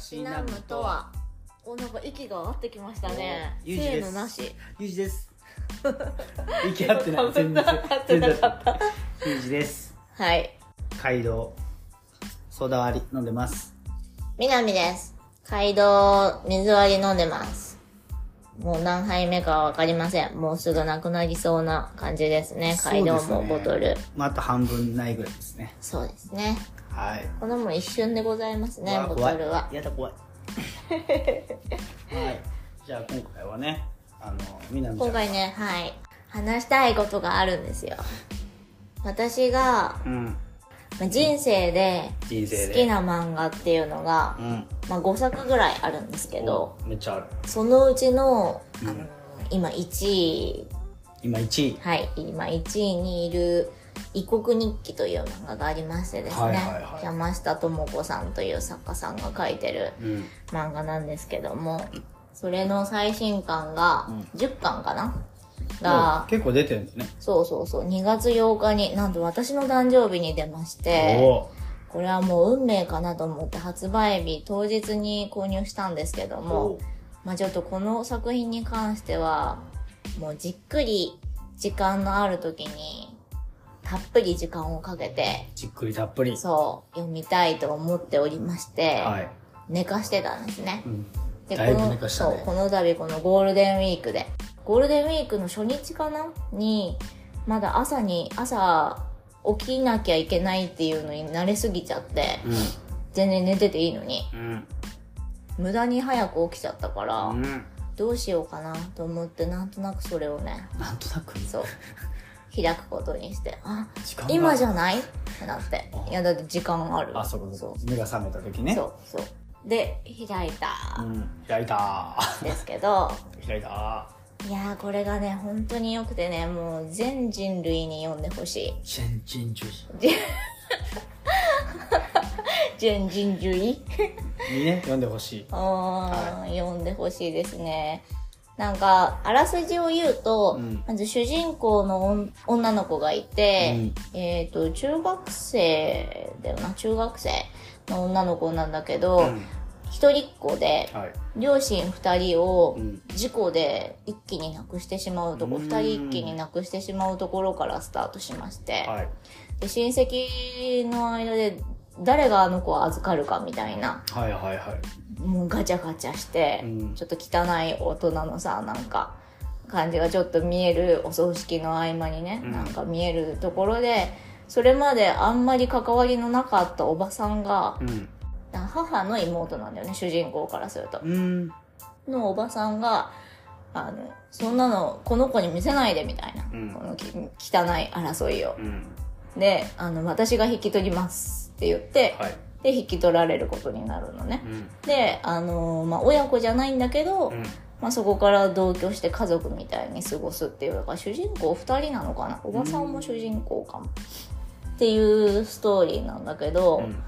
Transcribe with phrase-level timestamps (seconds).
[0.00, 1.12] しなむとは。
[1.64, 3.56] おなんか息が合ってきましたね。
[3.64, 4.06] おゆうじです。
[4.06, 4.54] せーのなし。
[4.78, 5.30] ゆうじです。
[6.68, 7.32] 息合ってない。
[7.32, 8.78] 全然合ってなかった。
[9.26, 9.94] ゆうじです。
[10.14, 10.58] はい。
[11.02, 11.54] 街道
[12.50, 13.74] ソーダ割り飲んでます。
[14.38, 15.14] みなみです。
[15.48, 17.78] 街道水割り飲んでます。
[18.58, 20.34] もう何杯目かわかりません。
[20.34, 22.76] もうすぐなくなりそうな感じですね。
[22.82, 23.96] 街道もボトル。
[24.16, 25.74] まあ、あと半分ないぐらいですね。
[25.80, 26.56] そうですね
[26.90, 27.28] はい。
[27.38, 29.68] このもう一瞬でございますねボトルは。
[29.72, 30.12] やだ怖い。
[30.90, 32.40] はい。
[32.86, 33.84] じゃあ今回はね
[34.20, 34.38] あの
[34.70, 35.92] みなみちゃん今回ねはい。
[36.28, 37.96] 話したいことがあるんですよ。
[39.04, 40.36] 私がうん。
[40.98, 44.66] まあ人生で好きな漫画っていうのが、うん。
[44.88, 47.26] まあ、5作ぐらいあるんですけどおめっちゃある。
[47.46, 48.88] そのうちの,、うん。
[48.88, 49.04] あの
[49.50, 50.66] 今1位。
[51.22, 51.78] 今1位。
[51.80, 52.08] はい。
[52.16, 53.72] 今1位にいる
[54.14, 57.04] 「異国日記」という漫画がありましてですね、はいはいはい。
[57.04, 60.24] 山下智子さんという作家さんが書いてるうん。
[60.48, 61.80] 漫画なんですけども
[62.34, 65.14] それの最新巻が10巻かな、
[65.82, 67.08] が、結構出てるんですね。
[67.18, 67.88] そうそうそう。
[67.88, 71.50] 2月8日になんと私の誕生日に出ましてお
[71.88, 76.78] これはもう運命かなと思って発売日当日に購入したんですけどおも、
[77.24, 79.58] まあちょっとこの作品に関しては
[80.18, 81.18] もうじっくり
[81.56, 83.09] 時間のある時に
[83.90, 86.36] たっぷり時間をかけてじっくりたっぷり。
[86.36, 89.28] そう読みたいと思っておりまして、はい、
[89.68, 90.84] 寝かしてたんですね。
[90.86, 91.06] うん、
[91.48, 92.36] でこの寝かしたね。
[92.36, 94.28] そうこの度このゴールデンウィークで。
[94.64, 96.28] ゴールデンウィークの初日かな？
[96.52, 96.96] に
[97.48, 99.04] まだ朝に朝
[99.58, 102.38] 起きなきゃいけないっていうのに慣れすぎちゃって
[103.12, 104.22] 全然寝てていいのに。
[104.32, 104.64] うん。
[105.58, 107.64] 無駄に早く起きちゃったから、うんうん。
[107.96, 111.36] どうしようかなと思ってなんとなくそれをねなんとなく？
[111.40, 111.64] そう
[112.54, 113.86] 開くことにしてあ
[114.28, 114.98] 今じゃない？
[114.98, 115.02] っ
[115.38, 115.90] てなって。
[116.10, 117.16] いやだって時間ある。
[117.18, 117.74] あそうかそそう。
[117.74, 118.74] か目が覚めた時ね。
[118.74, 119.22] そうそう。
[119.68, 120.68] で開いた。
[121.00, 122.16] うん開いた。
[122.40, 123.10] んですけど、
[123.46, 124.08] 開いた。
[124.48, 128.74] いやーこれがね本当に良くてねもう全人類に読んでほしい。
[128.82, 129.70] 全人類
[132.78, 135.46] 全 人類にね読んでほしい。
[135.50, 138.02] あー、読んでほしいですね
[138.60, 140.84] なんかあらすじを言うと、うん。
[140.86, 147.30] まず主人公の女女の子がいて、えっ、と中学生だよな中学生
[147.88, 149.40] の女の子なんだけど、うん。
[149.90, 151.12] 一人っ子ではい。
[151.36, 153.00] 両親二人をうん。
[153.14, 155.62] 事故で一気に亡くしてしまうとこうん。
[155.62, 159.08] 二人一気に亡くしてしまうところからスタートしまして、はい。
[159.58, 161.62] で親戚の間で
[162.00, 164.04] 誰があの子を預かるかみたいな。
[164.12, 166.94] はいはいはいもうガチャガチャして、うん。
[166.94, 169.14] ちょっと汚い大人のさなんか
[169.68, 172.52] 感じがちょっと見えるお葬式の合間にね、うん。
[172.52, 174.12] なんか見えるところで
[174.48, 178.08] それまであんまり関わりのなかったおばさんがうん。
[178.52, 181.00] 母の妹なんだよね主人公からすると。
[181.02, 181.48] うん。
[182.08, 183.12] のおばさんが
[183.72, 186.70] あのそんなのこの子に見せないでみたいな、うん。
[186.72, 188.56] このき汚い争いを。
[188.58, 188.82] うん。
[189.36, 194.42] であの私が引き取りますって言って、はいで引き取られることになるのね。
[194.44, 194.68] うん。
[194.82, 197.42] であの、まあ、親子じゃないんだけど、うん。
[197.80, 202.40] まあ、そこから同居して家族みたいに過ごすっていうだから主人公2人なのかな？
[202.44, 207.02] おばさんも主人公かも、っていうストーリーなんだけど、うん。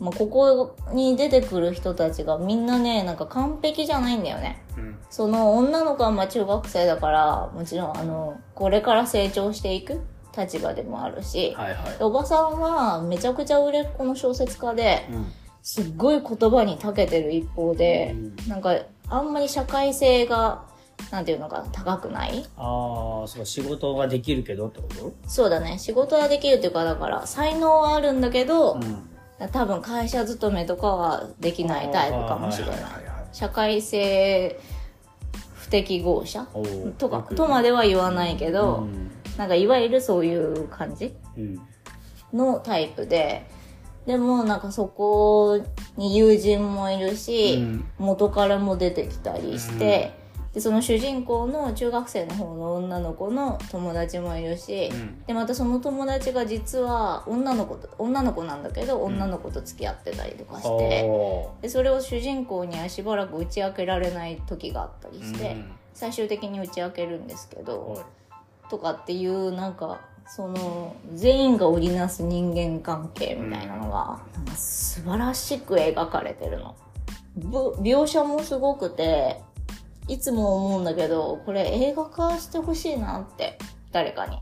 [0.00, 4.62] まあ、ここに出てくる人たちがみんなねなんか完璧じゃないんだよね。
[4.76, 4.98] うん。
[5.08, 10.02] その女の子はまあ中学生だからもちろんあのこれから成長していく
[10.36, 11.96] 立場でもあるし、はいはい。
[12.00, 15.32] おばさんはめちゃくちゃ売れっ子の小説家でうん。
[15.62, 18.48] すっごい言葉に長けてる一方で、うん。
[18.48, 18.76] なんか
[19.08, 20.64] あんまり社会性が
[21.10, 22.44] なんていうのか高くない？
[22.56, 25.14] ああそう仕事ができるけどってこと？
[25.26, 25.78] そうだね。
[25.78, 29.48] 仕事はできるっていうかだから才能はあるんだけど、うん。
[29.52, 32.76] 多分会社勤めとかはできないタイプかもしれない。
[33.32, 34.60] 社会性
[35.54, 36.46] 不適合者
[36.98, 41.60] とかとまでは言わないけど、うんなんかいわゆるそういう感じうん
[42.32, 43.46] のタイプで
[44.06, 45.64] でもなんかそこ
[45.96, 47.84] に友人もいるし、うん。
[47.98, 50.12] 元彼も出てきたりして、
[50.52, 55.24] でその主人公の中学生の方の女の子の友達もいるし、うん。
[55.24, 65.72] でまたその友達が実は女の子と女の子なんだけど女の子と付き合ってたりとかして、おでそれを主人公にはしばらく打ち明けられない時があったりーして、うん。
[65.94, 68.04] 最終的に打ち明けるんですけど、
[68.68, 76.76] とかっていうなんかその全員が織りなす人間関係みたいなのが、なんか素晴らしく描かれてるの。
[77.36, 79.40] ぶ描写もすごくて
[80.06, 83.58] いつも思うんだけどこれ映画化してほしいなって
[83.92, 84.38] 誰かに。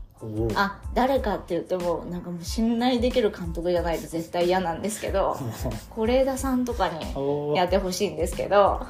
[0.55, 5.35] あ誰かって言ってもなんかもう信頼できる監督じゃないと絶対嫌なんですけど
[5.93, 8.85] 是枝さんとかにやってほしいんですけど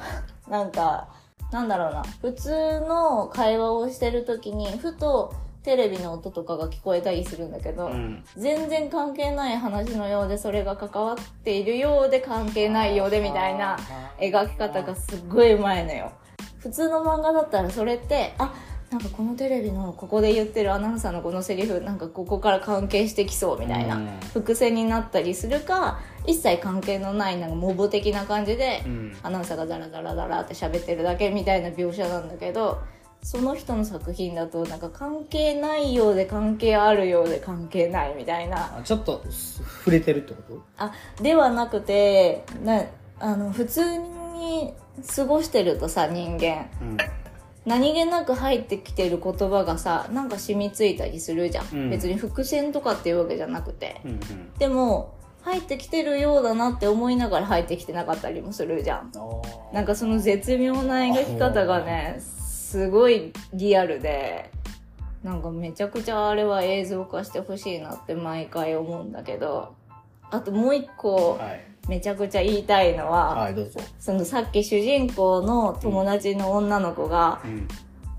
[0.48, 1.08] なんか
[1.54, 2.02] なんだろうな。
[2.20, 8.24] 普通の会話をしてる時にふとテレビの音とかが聞こえたりするんだけど、うん。
[8.36, 13.78] 全然関係ない話のようでそれが関わっているようで関係ないようでみたいな
[14.18, 16.10] 描き方がすっごいうまいのよ。
[16.58, 18.52] 普通の漫画だったらそれってあ
[18.94, 24.06] なんかこのテレビのここで言ってるアナウンサーのこのセリフなんかここから関係してきそうみたいな、うん。
[24.32, 25.98] 伏線になったりするか
[26.28, 29.16] 一切関係のないなんかモブ的な感じで、うん。
[29.24, 32.82] アナウンサーがザラザラザラって喋ってるだけみたいな描写なんだけど
[33.24, 38.78] その人の作品だとなんか関係ないようで関係あるようで関係ないみたいな。
[38.78, 40.62] あちょっと触れてるってこと？
[40.78, 42.84] あではなくてな
[43.18, 44.72] あの普通に
[45.16, 46.68] 過ごしてるとさ人間。
[46.80, 46.96] うん
[47.66, 51.90] 何気なく入ってきてる言葉がさなんか染みついたりするじゃん、うん。
[51.90, 54.00] 別に伏線とかっていうわけじゃなくて。
[54.04, 54.18] うんうん。
[54.58, 59.12] でも入ってきてるようだなって思いながら入ってきてなかったりもするじゃん。
[59.72, 64.50] なんかその絶妙な描き方がねすごいリアルで
[65.22, 69.74] なんかめちゃくちゃあれは映像化してほしいなって毎回思うんだけど。
[70.30, 73.80] あともう一個はいめちゃくちゃ言いたいのは、はいどうぞ。
[73.98, 77.68] そのさっき主人公の友達の女の子がうん。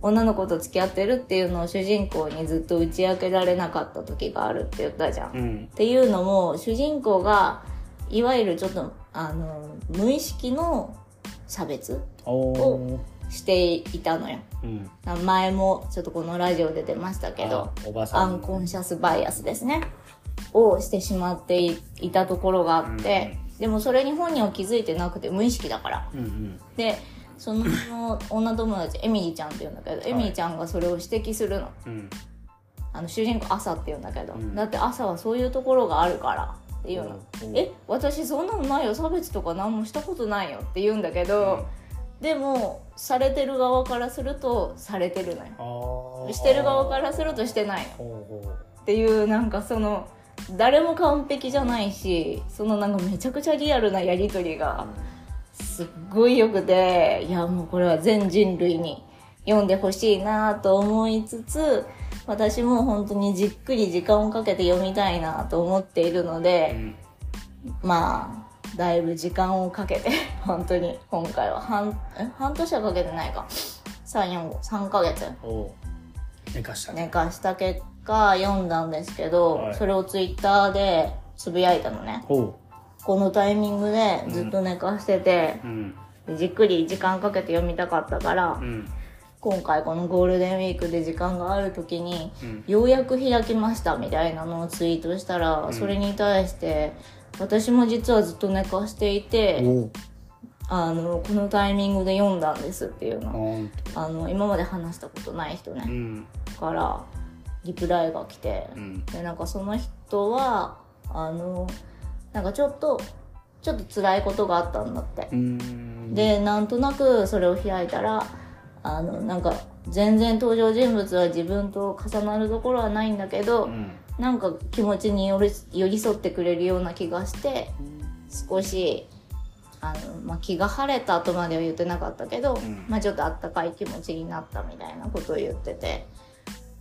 [0.02, 5.30] 女の子と付き合ってるっていうのを主人公にずっと打ち明けられなかった時があるって言ったじゃん。
[5.30, 5.68] っうん。
[5.74, 7.64] ていうのも主人公が
[8.12, 10.96] いわゆるちょっとあの無意識の
[11.48, 14.38] 差別おおしていたのよ。
[14.64, 15.26] うん。
[15.26, 17.72] 前もちょっとこのラジオで出ましたけど、
[18.12, 19.82] アンコンシャスバイアスですね。
[20.54, 26.10] をしてしまっていいたところがあって、でもそれに本人は気づいてなくて無意識だから。
[26.14, 26.98] うんうんで、
[27.38, 31.70] その女友達、エミリーちゃんって言うんだけど、エミリーちゃんがそれを指摘するの。
[31.86, 32.10] うん
[32.94, 37.20] あの、主人公朝って言うんだけど、うんだって朝はそういうところがあるからっていうの。
[37.44, 38.96] うんえ、私そんなのないよ。
[38.96, 41.66] 差別とか何もしたことないよって言うんだけど、
[42.22, 46.32] でも、されてる側からすると、されてるのよ。
[46.32, 48.42] してる側からするとしてないの。
[48.82, 50.08] っていうなんかその
[50.58, 54.86] 誰も完璧じゃないしそのなんかめちゃくちゃリアルなやり取りが
[55.54, 59.04] すっごいよくていやもうこれは全人類に
[59.46, 61.86] 読んでほしいなと思いつつ
[62.28, 66.96] 私も本当にじっくり時間をかけて読みたいなと思っているのうでん。
[67.82, 70.10] まあだいぶ時間をかけて
[70.42, 73.46] 本当に今回は半え半年はかけてないか。
[74.06, 75.26] 343ヶ月。
[76.54, 76.94] 寝かした。
[76.94, 79.76] ね寝かした結果読んだんですけど、はい。
[79.76, 82.24] それをツイッターでつぶやいたのね。
[82.28, 82.58] こ
[83.08, 85.96] のタイミングでずっと寝かしててう、ん。
[86.38, 88.88] じっくり時間かけて読みたかったから、うん。
[89.42, 92.64] 今回このゴールデンウィークで時間がある時に、うん。
[92.68, 96.94] ようやく開きましたみたいなのをツイートしたら、それに対して
[97.40, 99.64] 私も実はずっと寝かしていて
[100.68, 103.30] あのこのタイミングで読んだんですっていうの。
[103.30, 106.28] ほんとあの今まで話したことない人ね、うん。
[106.60, 107.04] から
[107.66, 109.06] リプライが来て、うん。
[109.06, 110.78] でなんかその人は
[111.10, 111.68] あの
[112.32, 113.02] なんかちょっと
[113.62, 115.28] ちょっと辛いことがあったんだって。
[115.32, 116.14] う、ん。
[116.14, 118.26] でなんとなくそれを開いたら
[118.84, 119.54] あのなんか
[119.90, 123.92] 全然登場人物は自分と重なるところはないんだけど、うん。
[124.20, 127.70] なんか気持ちに寄り寄り添ってくれるような気がして
[128.50, 129.08] 少し
[129.82, 132.86] あの、まあ、気が晴れたとまでは言ってなかったけど、ん。
[132.88, 136.08] まあ、ちょっとあったかい気持ちになったみたいなことを言ってて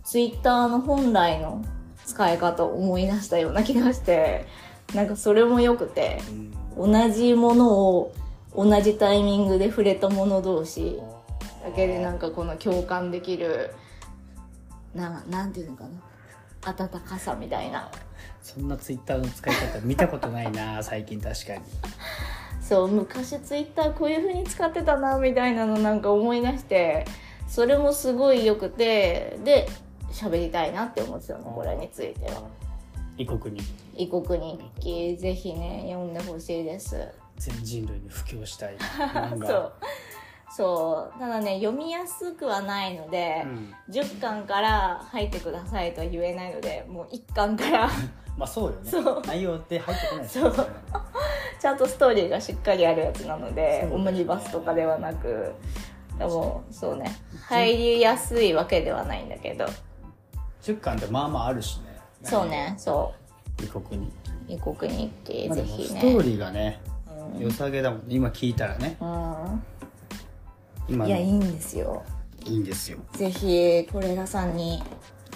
[0.05, 1.65] ツイッターの本来の
[2.05, 4.45] 使い方を思い出したような気がして
[4.93, 6.91] なんかそれもよくてうん。
[6.91, 8.13] 同じものを
[8.53, 10.99] 同じタイミングで触れた者同士
[11.63, 13.73] だけでなんかこの共感できる
[14.93, 15.89] ななんていうのかな。
[16.67, 17.91] 温かさみたいな。
[18.41, 21.61] そんなツイッターの使い方見たことないな 最近確かに。
[22.61, 27.05] そう昔ツイッターこういう風に使ってたなみたいなのなんか思い出して
[27.47, 29.69] それもすごい良くてで
[30.15, 32.43] 喋りたいなって思ってたのこれについては。
[33.17, 33.61] 異国に。
[33.95, 37.07] 異国日記ぜひね読んでほしいです。
[37.37, 38.77] 全人類に布教したい。
[39.45, 39.73] そう。
[40.49, 41.19] そう。
[41.19, 43.73] ただね読みやすくはないので、うん。
[43.89, 47.89] 10巻から入ってくださいとは言えないのでもう1巻から。
[48.37, 48.89] まあそうよね。
[48.89, 49.21] そう。
[49.27, 50.67] 内容って入ってこないですそう。
[51.59, 53.89] ちゃんとストーリーがしっかりあるやつなので、ね。
[53.91, 55.53] オムニバスとかではなく。
[56.17, 57.13] でもそうね。
[57.49, 59.65] 入りやすいわけではないんだけど
[60.65, 61.99] 10巻ってまあまああるしね。
[62.23, 63.13] そうねそ
[63.63, 64.11] 異国に、う
[64.47, 65.99] 異国日記まあ、ぜひね。
[65.99, 66.81] ストーリーがね
[67.39, 68.05] 良さげだもんね。
[68.09, 68.97] 今聞いたらね。
[68.99, 69.05] う
[70.95, 71.05] ん。
[71.07, 72.03] いやいいんですよ。
[72.45, 72.97] いいんですよ。
[73.13, 74.83] ぜひ是枝さんに。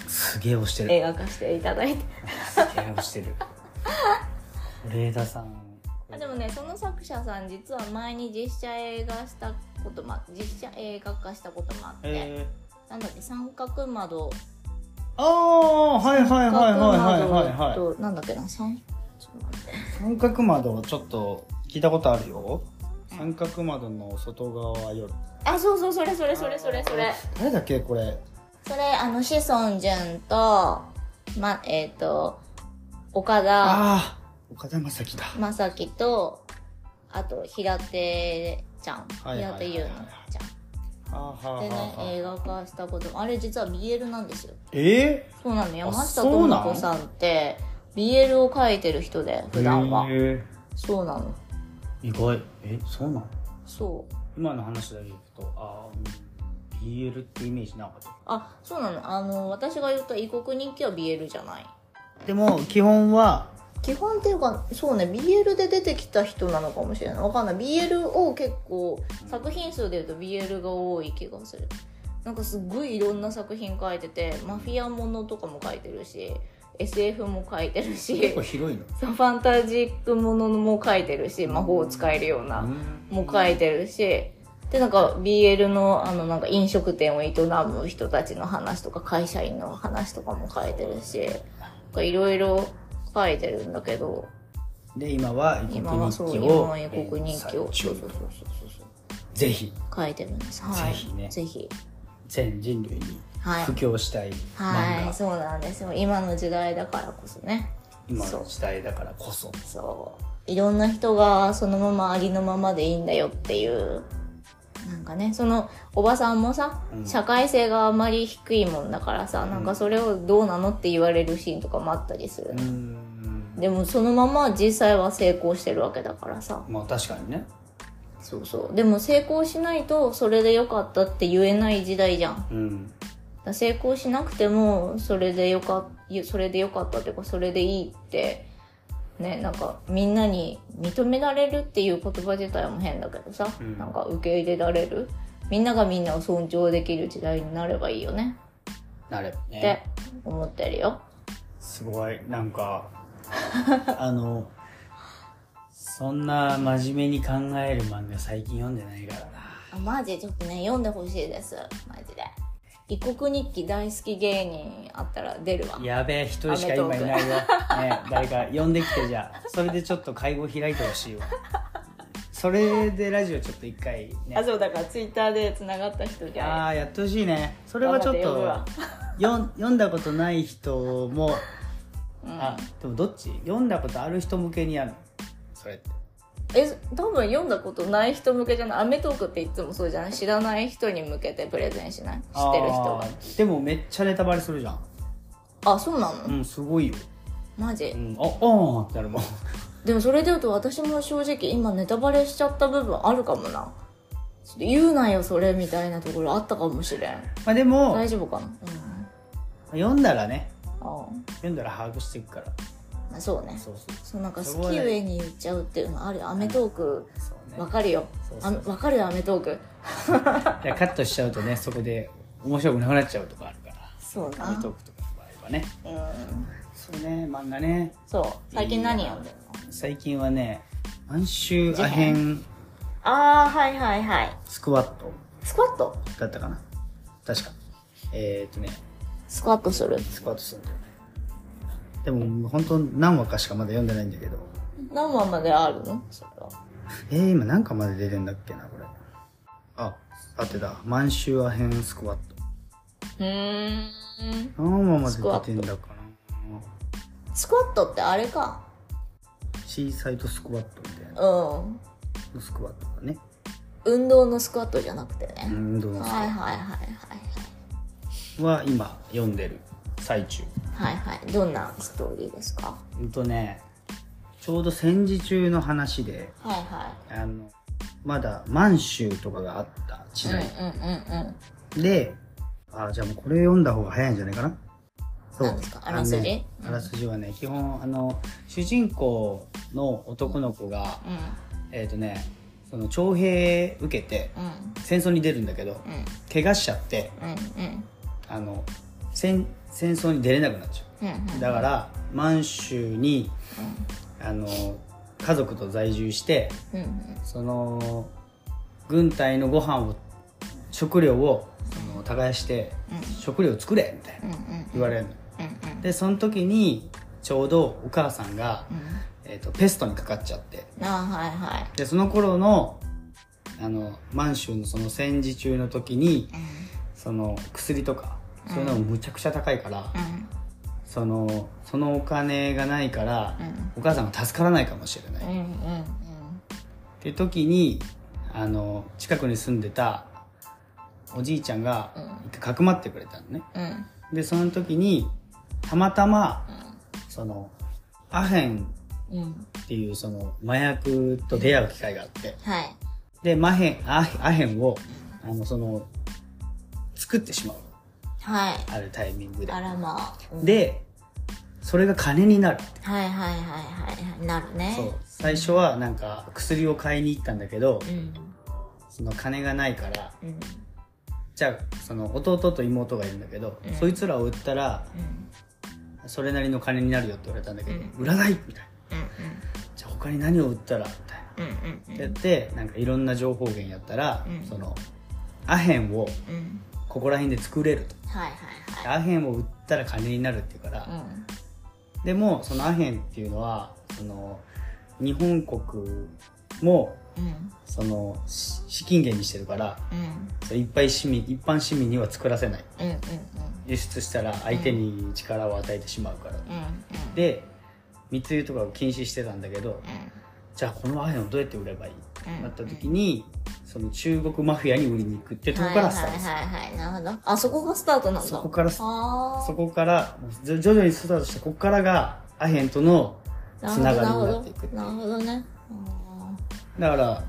[0.08, 0.92] すげえ押してる。
[0.92, 2.06] 映画化していただいて。
[2.50, 3.36] すげえ押してる。
[4.90, 5.54] 是枝さん。
[6.12, 12.48] あでもねその作者さん実は前に実写映画したこともあ実写映画化したこともあって、え
[12.90, 14.59] なんだっけ三角窓ー、
[15.22, 17.76] ああはいはいはいはいはいはいはい。
[17.76, 18.48] となんだっけな？
[18.48, 18.82] 三
[19.20, 22.62] ちょっと待って三角窓ちょっと聞いたことあるよ。
[23.10, 25.12] 三角窓の外側は夜
[25.44, 27.14] あそうそうそれそれそれそれそれ。
[27.38, 28.18] 誰だっけこれ？
[28.66, 30.82] それあの志尊淳と
[31.38, 32.40] まえっ、と
[33.12, 33.66] 岡田。
[33.66, 34.18] ああ
[34.52, 35.26] 岡田将生だ。
[35.54, 36.46] 将生と
[37.12, 39.06] あと平手ちゃん。
[39.24, 39.68] はいはいはいはい。
[39.68, 40.59] 平手優奈ちゃん
[41.62, 44.54] でね映画化したこともあれ実は BL なんですよ。
[44.72, 47.58] えそうなの山下智子さんって
[47.96, 50.06] BL を書いてる人でー、普段は。
[50.08, 50.42] へー。
[50.75, 51.34] そうなの。
[52.04, 52.42] 意外。
[52.63, 53.28] えそうなの？
[53.66, 54.16] そう。
[54.38, 55.88] 今の話だけ聞くとああ、
[56.82, 58.10] うん、BL ってイメージなかった。
[58.25, 59.10] あそうなの。
[59.10, 61.66] あの私が言った異国日記は BL じゃない。
[62.25, 63.48] でも基本は
[63.82, 67.20] 基本っていうかそうね BL で出てきた人なのかもしれない。
[67.20, 67.56] わかんない。
[67.56, 71.68] BL を結構作品数でいうと BL が多い気がする。
[72.24, 76.34] なんかすっごいいろんな作品書いててマフィアものとかも書いてるし
[76.78, 78.84] SF も書いてるし結構広いの？
[79.14, 82.68] ファンタジックものも書いてるし魔法を使えるような
[83.10, 84.00] も書いてるし
[84.70, 87.34] でなんか BL のあのなんか飲食店を営
[87.68, 92.68] む人たちの話とか会社員の話とかも書いてるしなんかいろいろ
[93.13, 94.28] 書いてるんだけど。
[94.98, 97.66] で今は異今はそう国日記を今は異国日記を。
[97.66, 98.20] 連載中そうそうそうそう。
[98.20, 98.89] そう
[99.34, 99.74] ぜひ。
[99.96, 100.63] 書いてるんです。
[100.63, 100.94] はい。
[100.94, 101.30] ぜひね。
[101.30, 101.70] ぜひ。
[102.28, 103.66] 全人類にはい。
[103.66, 104.66] 布教したい漫画、
[105.06, 105.94] はいそうなんですよ。
[105.94, 107.72] 今の時代だからこそね。
[108.08, 109.51] 今の時代だからこそ。
[109.66, 110.51] そう。
[110.51, 114.01] いろんな人がそのままありのままでいいんだよっていう
[114.89, 117.08] なんかねそのおばさんもさ、うん。
[117.08, 122.51] 社会性があまり低いもんだからさ、なんかそれをどうなのって言われるシーンとかもあったりする。
[122.51, 123.55] う、ん。
[123.55, 126.63] でもそのまま実際は成功してるわけだからさ。
[126.67, 127.46] まあ確かにね。
[128.22, 128.75] そうそう。
[128.75, 132.48] でも成功しないとそれでよかったって言えない時代じゃん。
[132.51, 132.91] うん。
[133.50, 135.88] ら成功しなくてもそれでよか
[136.24, 138.49] それでよかったっていうかそれでいいって
[139.20, 143.78] ねなんかみんなに認められるっていう言葉自体も変だけどさ、うん。
[143.78, 145.10] なんか受け入れられる。
[145.50, 148.38] みんながみんなを尊重できる時代になればいいよね。
[149.10, 149.84] なればってね
[150.24, 151.02] 思ってるよ。
[151.60, 152.88] すごいなんか
[153.98, 154.48] あの
[155.72, 159.28] そんな真面目に考える漫画最近読んでないからな。
[159.74, 160.18] あマジ？
[160.18, 161.56] ちょっとね読んでほしいです。
[161.88, 162.24] マジで
[162.91, 165.79] 異国日記大好き芸人あったら出るわ。
[165.81, 167.43] やべえ一人しか今いないよ、ね、
[168.10, 169.41] 誰か呼んできてじゃあ。
[169.48, 171.25] それでちょっと会合開いてほしいわ。
[172.31, 174.36] それでラジオちょっと一回ね。
[174.36, 177.58] あそうだからツイッターでつながった人じゃああやってほしいね。
[177.67, 178.63] それはちょっと
[179.19, 181.36] よん読んだことない人も、
[182.24, 182.31] うん。
[182.41, 183.29] あでもどっち？
[183.46, 184.98] 読んだことある人向けにやるの？
[185.53, 185.91] それって
[186.56, 190.13] え多分読んだことない人向けじゃない『アメトーク』っていつもそうじゃない？
[190.13, 192.18] 知らない人に向けてプレゼンしない？
[192.18, 193.06] 知ってる人が。
[193.38, 194.79] でもめっちゃネタバレするじゃん。
[195.65, 196.96] あそうなの、うんすごいよ、
[197.58, 197.86] マジ？
[197.86, 199.24] うん、ああーってなるもん。
[199.86, 203.72] でもそれで言うと私も正直今ネタバレしちゃった部分あるかもな。
[204.58, 207.12] 言うなよそれみたいなところあったかもしれん。
[207.46, 208.50] まあでも大丈夫かな？
[209.72, 210.50] 読んだらね。
[210.82, 212.48] 読んだら把握していくから。
[212.48, 212.51] あ
[213.18, 213.58] そうね。
[213.58, 213.98] そうそう。
[214.04, 217.08] そうなんか好き上に言っちゃうっていうのあるよアメトーク
[217.58, 218.06] わかるよ。
[218.66, 219.50] わかるよアメトーク。
[220.63, 222.10] いやカットしちゃうとねそこで
[222.44, 223.75] 面白くなくなっちゃうとかあるから。
[224.00, 224.48] そうな。
[224.50, 225.66] アメトークとかの場合はね。
[225.86, 226.48] うん。
[226.74, 227.94] そうね漫画ね。
[228.08, 228.56] そう。
[228.56, 229.36] 最近何読んでる
[229.68, 229.72] の？
[229.72, 230.62] 最近はね
[231.08, 232.44] 満州アヘン
[233.04, 234.38] ああはいはいはい。
[234.46, 235.12] スクワット。
[235.44, 235.98] スクワット？
[236.20, 236.60] だったかな。
[237.25, 237.51] 確か。
[238.12, 238.70] えー、っとね。
[239.28, 240.00] スクワットする。
[240.00, 240.82] スクワットするんだよね
[242.03, 244.38] でも本当何話かしかまだ読んでないんだけど。
[244.94, 246.01] 何話まであるの？
[246.10, 246.50] それは。
[247.12, 248.86] えー、今何かまで出てんだっけなこれ。
[249.77, 249.96] あ
[250.38, 250.77] 合ってた。
[250.86, 252.36] 満州アヘンスクワット。
[253.20, 253.70] うー。
[253.70, 257.36] ん何話まで出てんだかな。
[257.36, 258.62] スクワットってあれか。
[259.65, 261.22] シーサイドスクワットみたいな。
[261.22, 261.79] うん。
[262.34, 263.18] のスクワットがね。
[263.86, 266.79] 運動のスクワットじゃなくてね、運動のスクワッはいはいはいはい
[268.38, 269.60] トは今読んでる
[270.00, 270.44] 最中
[270.80, 271.18] はいはい。
[271.18, 272.78] はいどんなストーリーですか？
[273.00, 273.62] うんとね
[274.40, 277.52] ちょうど戦時中の話ではいはあの
[278.06, 281.36] まだ満州とかがあった時い代、うんうんうん
[281.78, 281.82] うん。
[281.84, 282.14] で
[282.72, 284.58] あじゃあもうこれ読んだ方が早いんじゃないかな？
[285.38, 285.48] そう。
[285.48, 285.82] 何ですか？
[285.84, 286.18] あらすじ？
[286.18, 291.00] のねあらすじはね基本あの主人公の男の子が
[291.74, 292.26] えっ、とね
[292.72, 294.52] その徴兵受けてうんうん。
[294.82, 296.06] 戦争に出るんだけどうん。
[296.32, 297.34] 怪我しちゃってうんう
[297.68, 297.84] ん。
[298.30, 298.64] あの
[299.14, 301.40] 戦戦争に出れなくなっちゃう。
[301.40, 303.32] だから満州に
[304.22, 304.48] あの
[305.18, 306.50] 家族と在住して
[307.24, 308.08] その
[308.88, 309.96] 軍隊のご飯を
[310.72, 311.50] 食料を
[311.94, 312.72] その耕して、
[313.20, 314.36] 食料を作れみたいな
[314.74, 315.10] 言われるの。
[315.82, 316.90] でその時に
[317.22, 318.66] ちょうどお母さんが、
[319.26, 320.66] えー、とペストにかかっちゃって。
[320.82, 321.78] ああはいはい。
[321.78, 322.80] でその頃の
[323.62, 326.30] あの満州のその戦時中の時に
[326.96, 328.19] その薬とか
[328.50, 330.27] そういうのもむちゃくちゃ高いから、うん。
[330.86, 333.38] そのそのお金がないから、
[333.75, 335.46] お母さんが助からないかもしれない、っ
[337.00, 337.79] て時に
[338.34, 340.06] あの近くに住んでた
[341.15, 341.91] おじいちゃんが
[342.27, 343.41] 一回かくまってくれたのね。
[343.53, 344.15] うん。
[344.15, 345.08] でその時に
[345.62, 346.48] たまたま、
[347.08, 347.50] その
[348.10, 348.65] アヘン
[349.12, 349.32] うん。
[349.32, 352.36] っていうその麻薬と出会う機会があって。
[352.41, 352.75] はい。
[353.22, 354.75] でマヘンアアヘンを
[355.24, 355.86] あのその
[356.96, 357.58] 作ってしまう
[358.22, 358.58] はい。
[358.72, 359.52] あるタイミングで。
[359.52, 360.46] あらまあ、うん。
[360.46, 360.84] で
[361.62, 362.82] それが金になるって。
[362.82, 364.26] はいはいはいはいはい。
[364.26, 364.74] なるね。
[364.76, 364.96] そう。
[365.04, 368.14] 最初はなんか薬を買いに行ったんだけどうん。
[368.90, 370.40] その金がないからうん。
[371.36, 374.86] じゃあその弟と妹がいるんだけど、そいつらを売ったら
[376.04, 376.10] うん。
[376.10, 377.92] それなりの金になるよって言われたんだけど、うん。
[378.00, 378.98] 売らないみたいな。
[378.98, 379.10] うん
[379.76, 381.54] じゃあ他に何を売ったらみたいな。
[381.64, 382.02] うんうんうん。
[382.02, 384.48] やってなんかいろんな情報源やったら、うん。
[384.48, 384.76] その
[385.46, 387.96] アヘンをうんここら辺で作れると。
[388.10, 388.34] はいはい
[388.88, 390.86] アヘンを売ったら金になるっていうから、は
[392.03, 394.39] いでもそのアヘンっていうのはその
[395.01, 396.08] 日本国
[396.62, 397.25] もうん。
[397.25, 400.48] うんそのし資金源にしてるからうん。
[400.48, 402.63] そういっぱい市民一般市民には作らせない。
[402.79, 403.00] うんうん
[403.67, 407.15] 輸出したら相手に力を与えてしまうから、うんうん。
[407.15, 407.43] で
[408.10, 409.79] 密輸とかを禁止してたんだけど
[410.55, 411.91] じゃあこのアヘンをどうやって売ればいい？
[411.91, 412.41] ってうん。
[412.43, 413.24] なった時に
[413.72, 416.20] その中国マフィアに売りに行くってところからスタート。
[416.20, 417.20] するはいはいはいはいなるほど。
[417.24, 418.28] あそこがスタートなんだ。
[418.28, 418.84] そこからそ
[419.56, 423.20] こから徐々にスタートしてここからがアヘンとの
[423.62, 425.46] あつながりになっていくなるほどね。
[426.80, 427.24] だから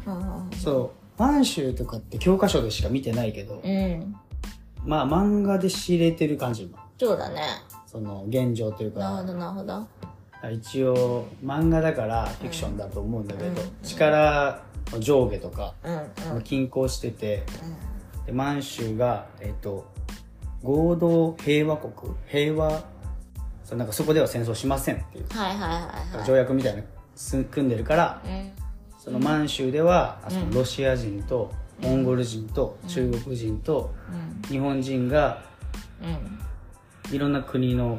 [0.56, 4.16] そう満州とかって教科書でしか見てないけど、うん。
[4.86, 6.78] まあ漫画で知れてる感じも。
[6.98, 7.42] そうだね。
[7.86, 9.00] その現状というか。
[9.00, 9.86] なるほどなるほど。
[10.50, 13.56] 一応漫画だからフィクションだと思うんだけど、うん。
[13.82, 15.90] 力の上下とかう
[16.32, 16.42] んうん。
[16.42, 17.44] 均衡してて、
[18.26, 19.90] で満州が、えっと
[20.62, 22.82] 合同平和国平和
[23.64, 25.66] そうなんかそこでは戦争しませんっていうはいはいは
[26.14, 26.26] いはい。
[26.26, 26.82] 条約みたいな
[27.50, 28.52] 組んでるからうん。
[28.98, 31.50] その満州では、そのロシア人と
[31.80, 33.94] モンゴル人と中国人と
[34.48, 35.42] 日本人が
[36.02, 37.14] うん。
[37.14, 37.98] いろんな国の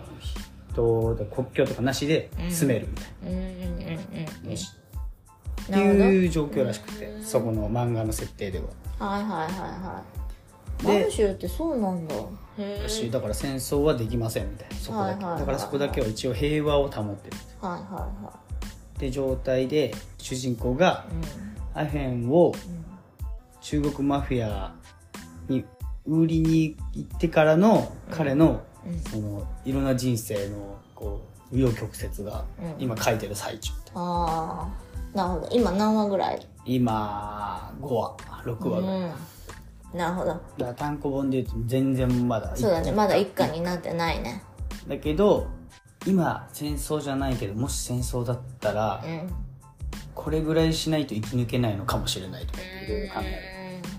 [0.74, 4.50] 人で国境とかなしで住めるみたいうんうんうんうんうん。
[4.50, 4.81] な、
[5.64, 8.66] っていう状況らしくてそこの漫画の設定では。
[9.00, 10.04] はいはいはいは
[10.84, 10.86] い。
[10.86, 12.16] で満州ってそうなんだ。
[12.58, 15.40] へえしだから戦争はできませんみたいなそこだけ、はいはいはいはい。
[15.40, 17.38] だからそこだけは一応平和を保ってる。
[17.62, 18.42] はいはいは
[18.98, 21.06] って状態で主人公が
[21.76, 22.54] いアヘンを
[23.62, 24.76] 中国マフィア
[25.50, 25.66] に
[26.06, 28.62] 売りに行ってからの彼の
[29.10, 32.46] そのいろんな人生のこう紆余曲折が
[32.80, 33.72] 今書いてる最中。
[33.96, 34.68] あ
[35.14, 35.50] あなるほど。
[35.52, 36.48] 今何話ぐらい？
[36.66, 38.18] 今5話。
[38.46, 39.98] 6話ぐらい、うん。
[40.00, 40.28] なるほど。
[40.30, 42.92] だから単行本で言うと全然まだそうだね。
[42.92, 44.44] まだ一巻になってないね。
[44.88, 45.48] だけど
[46.08, 49.30] 今戦争じゃないけどもし戦争だったらうん。
[50.14, 53.90] これぐらいしないと生き抜けないのかもしれないとかいろいろ考える。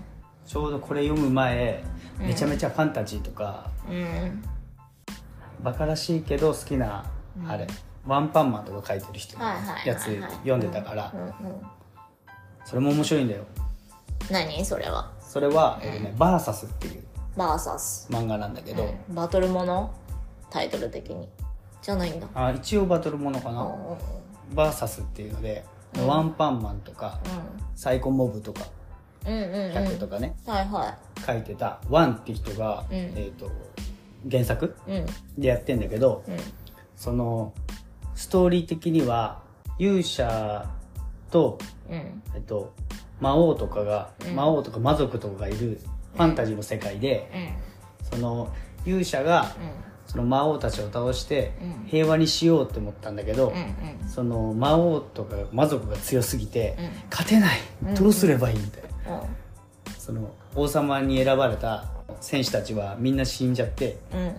[0.45, 1.83] ちょうどこれ読む前
[2.19, 4.43] めちゃめちゃファンタジーとかうん
[5.63, 7.05] バカらしいけど好きな
[7.47, 7.67] あれ
[8.05, 9.45] ワンパンマンとか書いてる人の
[9.85, 10.03] やつ
[10.43, 11.13] 読んでたから。
[12.65, 13.43] それも面白いんだよ。
[14.31, 14.63] 何？
[14.63, 15.11] それは？
[15.19, 17.03] それは、えっとね、バーサスっていう
[17.35, 18.07] バーサス。
[18.09, 19.93] 漫画なんだけど、バトルもの
[20.49, 21.27] タイトル的に。
[21.81, 22.27] じゃないんだ。
[22.33, 23.69] あ一応バトルものかな、
[24.53, 25.65] バーサスっていうので、
[26.07, 27.19] ワンパンマンとか、
[27.75, 28.61] サイコモブとか
[29.25, 29.51] うんうんうん。
[29.51, 31.79] うん100とかね、はいは書いてた。
[31.89, 33.51] ワンって人が、えっと
[34.29, 34.75] 原作
[35.37, 36.37] でやってんだけど、うん。
[36.95, 37.53] その
[38.15, 39.41] ストーリー的には
[39.79, 40.69] 勇者
[41.31, 41.57] と、
[41.89, 42.21] うん。
[42.35, 42.73] えっと、
[43.19, 45.79] 魔王とかが、魔王とか魔族とかがいる
[46.13, 47.29] ファンタジーの世界で、
[48.11, 48.17] うん。
[48.17, 48.49] その
[48.85, 49.51] 勇者が、
[50.05, 51.53] その魔王たちを倒して
[51.87, 54.09] 平和にしようって思ったんだけど、うんうん。
[54.09, 56.77] その魔王とか魔族が強すぎて、
[57.09, 57.59] 勝てない。
[57.95, 59.27] どうすればいいみたいな、うん。
[59.97, 64.35] その王様に選ばれた戦士たちはみんな死んじゃってうん。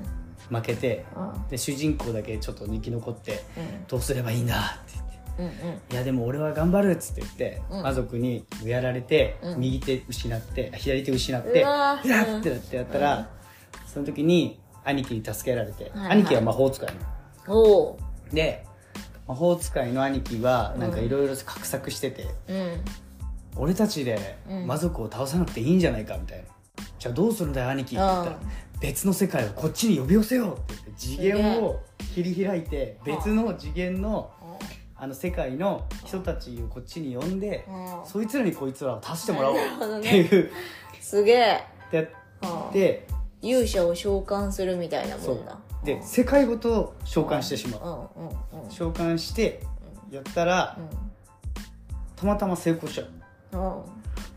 [0.57, 1.48] 負けて、うん。
[1.48, 3.87] で主人公だけちょっと生き残って、うん。
[3.87, 4.98] どうすればいいんだって
[5.38, 5.94] 言って。
[5.94, 7.83] いやでも俺は頑張るっつって言って、うん。
[7.83, 9.61] 魔族にやられて、うん。
[9.61, 12.09] 右手失って左手失ってうわー。
[12.09, 13.31] うわーってなってやったら、
[13.87, 16.88] その時に兄貴に助けられて、はい兄貴は魔法使い
[17.48, 17.96] の。
[18.33, 18.66] で
[19.27, 22.81] 魔法使いの兄貴はなんかいろいろ画策してて、うん。
[23.57, 24.66] 俺たちでうん。
[24.66, 26.44] 魔族を倒さなくていいんじゃないかみたいな、
[27.04, 28.80] じゃあどうするんだよ兄貴って言ったらうん。
[28.80, 31.82] 別の世界をこっちに呼び寄せようって言って次元を
[32.14, 34.30] 切り開いて別の次元の
[34.96, 38.06] あの世界の人たちをこっちに呼んでうん。
[38.06, 39.56] そいつらにこいつらを助してもらおう
[39.98, 40.50] っねていう
[40.98, 41.64] すげえ。
[41.90, 42.02] でや
[42.48, 43.06] って
[43.42, 45.58] 勇者を召喚するみたいなもんだ。
[45.84, 48.70] で世界ごと召喚してしまう。
[48.70, 49.62] 召喚して
[50.10, 50.78] やったら
[52.16, 53.04] たまたま成功しちゃ
[53.58, 53.84] う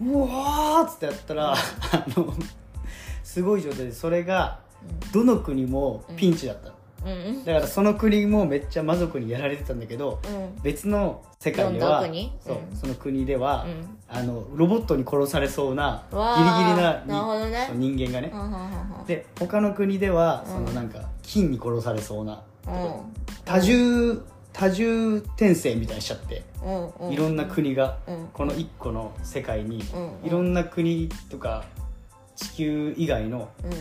[0.02, 1.58] うんうんうわーっつってやったら、あ
[2.10, 2.34] の
[3.24, 4.60] すごい状態でそれが
[5.14, 6.78] どの国もピンチだったの、うん
[7.46, 10.62] だからその国もめっちゃ魔族にやられてたんだけどうん。
[10.62, 12.32] 別の世界でどんはな国？
[12.44, 12.76] そう、うん。
[12.76, 13.98] その国では、うん。
[14.10, 17.66] あのロボットに殺されそうなギリギリなになるほどね。
[17.68, 20.54] そう人間がね、うんうんうんで他の国ではうん。
[20.54, 22.42] そのなんか金に殺されそうな。
[22.68, 22.74] うん。
[23.46, 24.22] 多重
[24.58, 26.44] 多重転生みたいにしちゃって、
[27.12, 28.28] いろんな国がうん。
[28.34, 29.84] この一個の世界に
[30.24, 31.64] うんいろんな国とか
[32.36, 33.72] 地球以外のうん。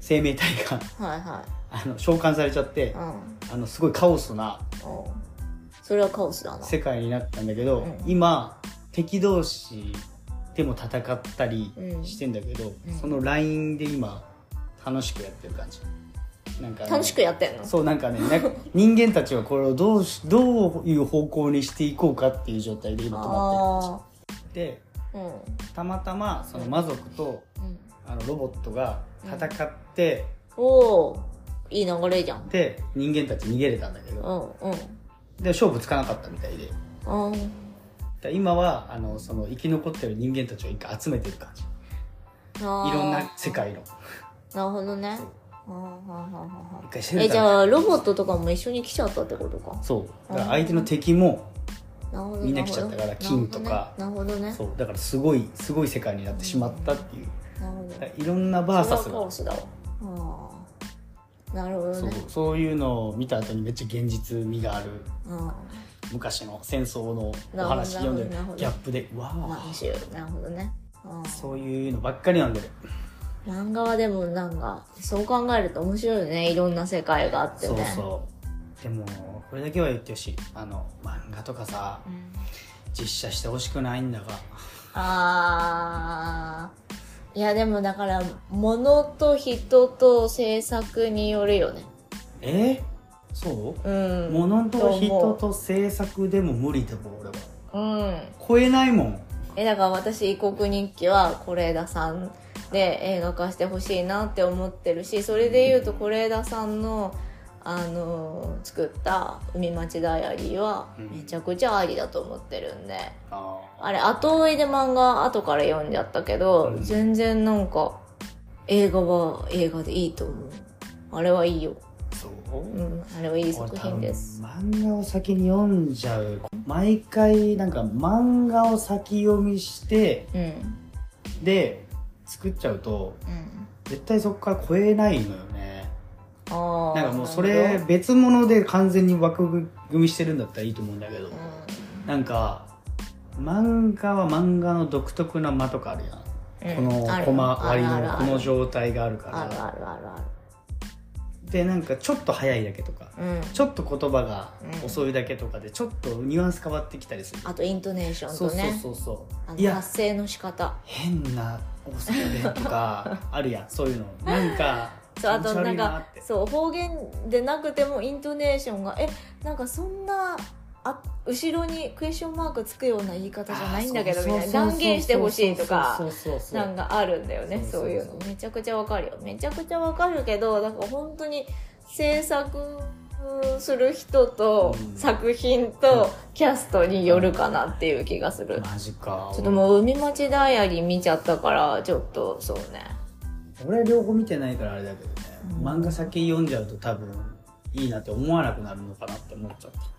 [0.00, 5.10] 生命体がはいはあの召喚されちゃってあのすごいカオスなお
[5.82, 6.62] それはカオスだな。
[6.62, 7.98] 世界になったんだけど、うん。
[8.06, 8.60] 今
[8.92, 9.92] 敵同士
[10.54, 12.04] でも戦ったりうん。
[12.04, 12.94] してんだけど、うん。
[13.00, 14.22] その LINE で今
[14.84, 15.80] 楽しくやってる感じ
[16.60, 17.64] なんかね、楽しくやってんの？
[17.64, 24.00] そうなんかねなんか 人間たちはこれをどうしどういう方向にしていこうかっていう状態で今止まっ
[24.52, 24.82] てるで
[25.14, 25.74] あー。
[25.74, 27.64] たまたまその魔族とうん。
[27.64, 30.24] うんあのロボットが戦って、
[30.56, 30.64] お
[31.08, 31.16] お
[31.70, 32.48] いい流れじゃん。
[32.48, 35.42] で人間たち逃げれたんだけうど、んうん。
[35.42, 36.70] で勝負つかなかったみたいで。
[37.04, 37.32] うん
[38.20, 41.64] で今はあのその生き残ってる人間たちを一回集めてる感じ。
[42.60, 43.80] いろんな世界の。
[44.54, 45.18] なるほどね
[45.66, 51.50] 一回シェルターえじゃあロボットとかも一緒に来ちゃったってことかそうだから相手の敵も
[52.42, 52.54] みん。
[52.54, 57.26] な来ちゃったから金とかなるほどねそうだからすごいすごい世界になってしまったっていう
[57.60, 58.50] なるほどいろん。
[58.50, 59.58] なバーサスそれはカがオスだわ
[60.02, 61.94] あーなるほど
[62.28, 64.90] そういうのを見た後にめっちゃ現実味がある
[65.28, 65.50] うん。
[66.12, 67.32] 昔の戦争の
[67.64, 68.16] お話読ん。
[68.16, 69.36] でるギャップでうわあ
[70.12, 70.72] なるほどね
[71.04, 71.24] うん。
[71.24, 72.52] そういうのばっかりなん。
[72.52, 72.70] でる
[73.46, 76.50] 漫画はでもなんかそう考えると面白いよね。
[76.50, 78.26] いろんな世界があってそうねそ
[78.80, 78.82] う。
[78.82, 79.04] でも
[79.48, 80.36] これだけは言ってほしい。
[80.54, 82.32] あの漫画とかさうん。
[82.92, 84.26] 実写してほしくないんだが。
[84.94, 87.38] あー。
[87.38, 91.82] いやでもだから物と人と制作によるよね。
[92.40, 92.82] え？
[93.34, 93.88] そう？
[93.88, 94.32] うん。
[94.32, 97.34] 物と人思と制作でも無理だもん俺は。
[97.74, 97.78] う。
[97.78, 98.22] うん。
[98.48, 99.20] 超えないもん。
[99.54, 102.30] えだから私異国日記は是枝さん
[102.72, 107.14] で映画化してほしいなって思ってるしそれで言うと是枝さんの
[107.68, 112.96] あの作った「海町ダイアリー」はめちゃくちゃありだと思ってるんで、
[113.30, 116.82] ああれ後追いで漫画後から読んじゃったけど、うん。
[116.84, 117.98] 全然なんか
[118.68, 120.36] 映画は映画でいいと思う。
[121.10, 121.74] あれはいいよ。
[122.12, 122.58] そう？
[122.58, 124.40] うんあれはいい作品です。
[124.40, 126.42] 漫画を先に読んじゃう。
[126.66, 131.44] 毎回なんか漫画を先読みしてうん。
[131.44, 131.85] で
[132.26, 133.66] 作っちゃうとうん。
[133.84, 135.88] 絶対そこから超えないのよね。
[136.50, 141.28] なんかもうそれ別物で完全に枠組みしてるんだったらいいと思うんだけど、
[142.06, 142.66] なんか
[143.38, 146.04] 漫画は漫画の独特な間とかある
[146.64, 146.88] やん、うん。
[146.88, 149.42] このコマ割りのこの状態があるから。
[149.42, 150.35] あるあるあるあ
[151.50, 153.40] でなんかちょっと早いだけとかるうん。
[153.52, 154.86] ちょっと言葉がうん。
[154.86, 159.52] 遅いだけとかでちょっとニュアンス変わってきたりする、あとイントネーションそうそうとねそうそう。
[159.52, 160.74] あいやの発声の仕方。
[160.84, 164.06] 変な大阪弁とか あるやんそういうの。
[164.24, 166.90] なんか そうあとないんかそう方言
[167.28, 169.08] でなくてもイントネーションがえ
[169.42, 170.36] なんかそんな
[170.88, 174.52] あ後ろにクエスチョンマークつくような言い方じゃないんだけどみたいな。
[174.52, 176.00] 断言してほしいとか
[176.52, 177.66] なんかあるんだよね。
[177.68, 178.14] そういうの。
[178.26, 179.18] めちゃくちゃわかるよ。
[179.22, 181.44] めちゃくちゃわかるけどだから本当に
[181.88, 182.78] 制作
[183.58, 184.96] する人とうん。
[184.96, 188.62] 作品とキャストによるかなっていう気がする。
[188.64, 189.32] マジか。
[189.34, 192.84] ちょっともう海町ダイアリー見ちゃったからちょっとそうね。
[193.66, 195.14] 俺両方見てないからあれだけどね、
[195.58, 195.66] うん。
[195.66, 197.08] 漫画先読んじゃうと多分
[197.72, 199.95] いいなって思わなくなるのかなって思っちゃった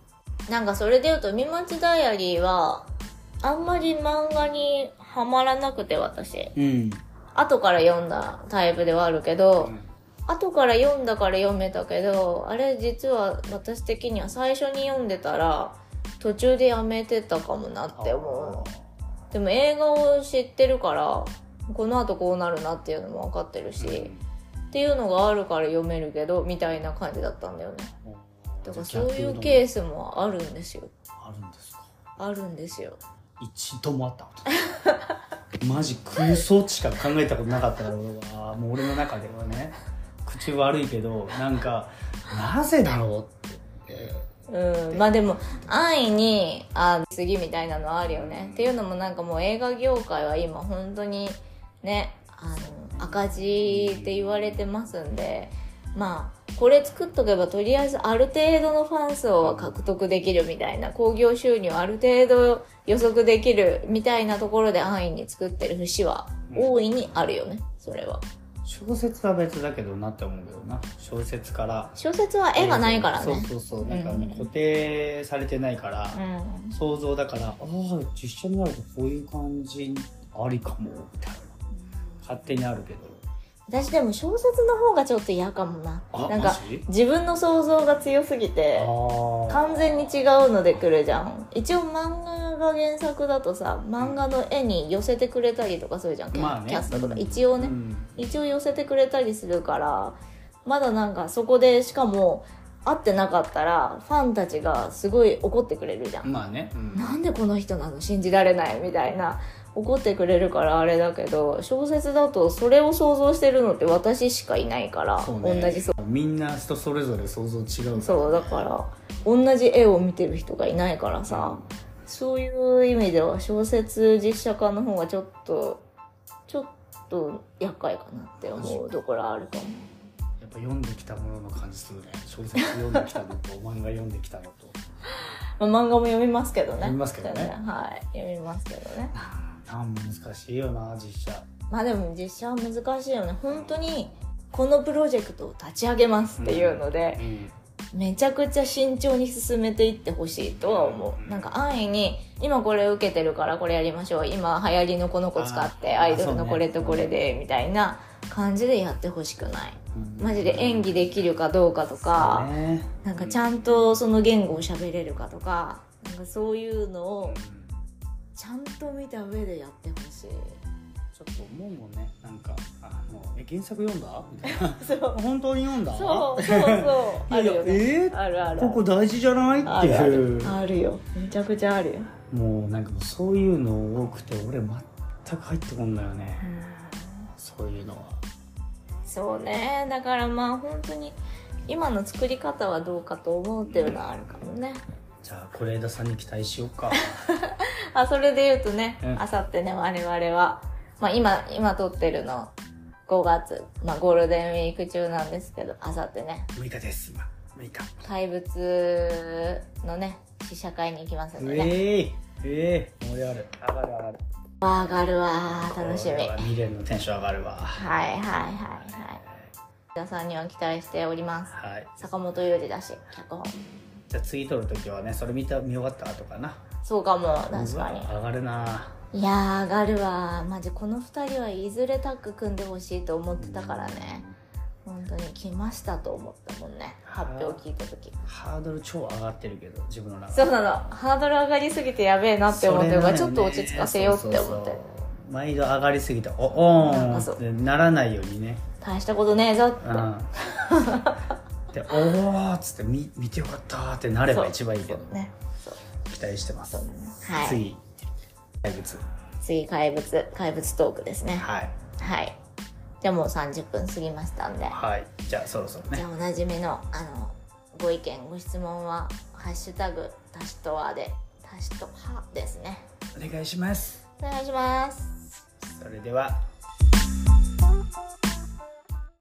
[0.50, 2.86] なんかそれで言うと海町ダイアリーは
[3.42, 6.50] あんまり漫画にはまらなくて私。
[6.56, 6.90] うん、
[7.36, 9.70] 後から読んだタイプではあるけど、
[10.28, 15.74] 後から読んだから読めたけどあれ実は私的には最初に読んでたら
[16.20, 19.34] 途中でやめてたかもなって思う。
[19.34, 21.26] でも映画を知ってるから
[21.74, 24.12] この後こうなるなっていうのも分かってるし、って
[24.68, 27.78] っていうのがあるから読めるけどみたいな感じだったんだよね
[28.68, 30.84] だからそういうーケースもあるんですよ。
[31.08, 31.84] あるんですか？
[32.20, 32.94] あるんですよ。
[33.42, 34.32] 一度もあったこ
[35.60, 39.74] とマジ空想しか考えたことなかったからもう俺の中ではね。
[40.26, 41.90] 口悪いけどなんか
[42.36, 44.14] なぜだろうって。
[44.50, 48.50] うん、まあでも安易にあ次みたいなのはあるよね。
[48.54, 49.16] っていうのもなん。
[49.16, 51.30] かもう映画業界は今本当に
[51.84, 52.56] ねあ
[52.98, 55.50] の赤字って言われてますんで
[55.98, 68.22] まあこれ作っとけばとりあえずある程度のファン層は獲得できるみたいな興行収入ある程度予測できるみたいなところで安易に作ってる節は大いにあるよねそれは。
[68.68, 70.82] 小説は別だけどなって思うけどな。
[71.00, 71.90] 小説から。
[71.96, 73.26] 小説は絵がないからね。
[73.26, 73.88] そうそうそう。
[73.88, 76.12] なんかね、うん固定されてないから、
[76.66, 76.72] うん。
[76.74, 77.66] 想像だからああ
[78.14, 79.96] 実写になるとこういう感じ
[80.38, 81.40] ありかもみたいな。
[82.24, 83.00] 勝手にあるけど
[83.70, 86.02] 私でも小説の方がちょっと嫌かもな。
[86.14, 86.56] あなんか
[86.88, 91.48] 自分の想像が強すぎてあ完全に違うので来るじゃん。
[91.54, 96.70] 一応漫画が原作だとさ漫画の絵に寄せてくれたりとかするじゃん、キャまあね。
[96.70, 97.16] キャストとか。
[97.18, 97.98] 一応ね、うん。
[98.16, 100.14] 一応寄せてくれたりするから
[100.66, 102.46] まだなんかそこでしかも
[102.86, 106.96] 会ってなかったらファンたちがすごい怒ってくれるじゃん、まあね、うん。
[106.96, 108.00] なんでこの人なの？
[108.00, 109.42] 信じられないみたいな
[109.78, 115.62] 怒ってくれるからあれだけど小説だとそれを想像してるのって私しかいないから、ね。
[115.62, 118.86] 同じそみんな人それぞれ想像違うそうだから
[119.24, 121.60] 同じ絵を見てる人がいないからさ、
[122.08, 125.84] そういう意味では小説実写化の方がちょっと
[126.48, 126.66] ちょっ
[127.08, 129.64] と厄介かなって思うところあるかも。
[130.42, 132.08] やっぱ読んできたものの感じするね。
[132.26, 134.52] 小説読んできたのと漫画読んできたのと。
[135.68, 136.80] まあ、漫画も読みますけどね。
[136.80, 137.56] 読みますけどね。
[137.66, 138.18] はい。
[138.18, 141.44] 読みますけどねあ難しいよな実写。
[141.72, 143.34] まあでも実写は難しいよね。
[143.42, 144.10] 本当に
[144.52, 147.52] このプロジェクトを立ち上げますっていうので、うん。
[147.94, 151.30] めちゃくちゃ慎重に進めていってほしいとは思う。
[151.30, 154.28] なんか安易に今これ受けてるからこれやりましょう。
[154.28, 158.00] 今流行りのこの子使ってアイドルのこれとこれでみたいな
[158.30, 159.74] 感じでやってほしくない。
[160.20, 160.24] うん。
[160.24, 162.84] マジで演技できるかどうかとかね。
[163.04, 167.34] なんかちゃんとその言語を喋れるかとかなんかそういうのを
[168.38, 170.30] ちゃんと見た上でやってほしい。
[170.30, 172.08] ちょっと思うもんね。
[172.22, 174.24] なんかあのえ原作読んだ？
[174.32, 174.78] みたいな。
[174.86, 175.00] そう。
[175.20, 175.98] 本当に読んだ？
[175.98, 177.34] そうそうそう。
[177.34, 177.62] あるよね。
[177.66, 178.16] えー？
[178.16, 178.60] あるある。
[178.60, 179.64] ここ大事じゃない？
[179.66, 180.48] あっていう。
[180.48, 181.00] あるよ。
[181.16, 182.00] めちゃくちゃあるよ。
[182.32, 184.68] もうなんかもうそういうの多くて俺全
[185.38, 186.38] く入ってこんだよね。
[187.38, 188.04] そういうのは。
[189.04, 189.88] そうね。
[189.90, 191.12] だからまあ本当に
[191.68, 194.74] 今の作り方はどうかと思うっていうのはあるかもね
[195.28, 196.90] じゃあ是枝さんに期待しようか。
[197.94, 199.22] あそれで言うとねうん。
[199.22, 200.62] あさってね我々は、
[201.02, 202.48] まあ、今今撮ってるの
[203.10, 206.46] 5月、まあ、ゴールデンウィーク中なんですけどあさってね。
[206.52, 207.12] 6日です。
[207.12, 208.08] 今6日。
[208.08, 211.68] 怪物のね試写会に行きますんでね。
[211.68, 212.14] ええ
[212.46, 213.46] ええ盛り上がる。
[213.68, 214.20] 上がる上がる。
[214.62, 216.50] 上がるわー楽しみ。
[216.50, 217.58] 見れるのテンション上がるわ。
[217.58, 219.22] はいはいはい
[219.94, 221.54] 皆さんには期待しております。
[221.54, 221.88] はい。
[221.98, 223.44] 坂本裕二だし脚本
[224.08, 226.56] じゃあ次撮る時はねそれ見た見終わったとかな。
[226.84, 228.00] そうかも確かに。
[228.16, 228.88] 上がるな。
[229.14, 230.46] いやー上がるわ。
[230.48, 234.24] マジこの2人はいずれタッグ組んでほしいと思ってたからね。
[234.86, 236.96] 本当に来ましたと思ったもんね。
[237.04, 238.12] 発表聞いた時。
[238.26, 240.70] ハードル超上がってるけど自分の中そうなの。
[240.90, 244.72] ハードル上がりすぎてやべえなって思ってるからちょっと落ち着かせようって思って
[245.30, 248.58] 毎度上がりすぎておおんならないようにね。
[248.80, 249.90] 大したことねえぞって。
[249.90, 250.16] うん
[251.78, 255.30] でおーっつって見見てよかったーってなれば一番いいけどね。
[256.06, 256.78] 期待してます。
[256.78, 257.48] はい。
[257.48, 257.78] 次。
[258.64, 258.98] 怪物。
[259.42, 260.28] 次怪物。
[260.34, 261.36] 怪物トークですね。
[261.36, 261.70] はい。
[262.00, 262.36] はい。
[263.02, 264.66] じゃあもう30分過ぎましたんで。
[264.66, 265.06] はい。
[265.30, 265.98] じゃあそろそろね。
[265.98, 267.32] じゃあおなじみのあの
[267.80, 271.14] ご意見ご質問は「ハッシュタグタシトワ」で
[271.44, 272.80] タシトハですね。
[273.16, 274.04] お願いします。
[274.20, 275.46] お願いします。
[275.80, 276.32] それでは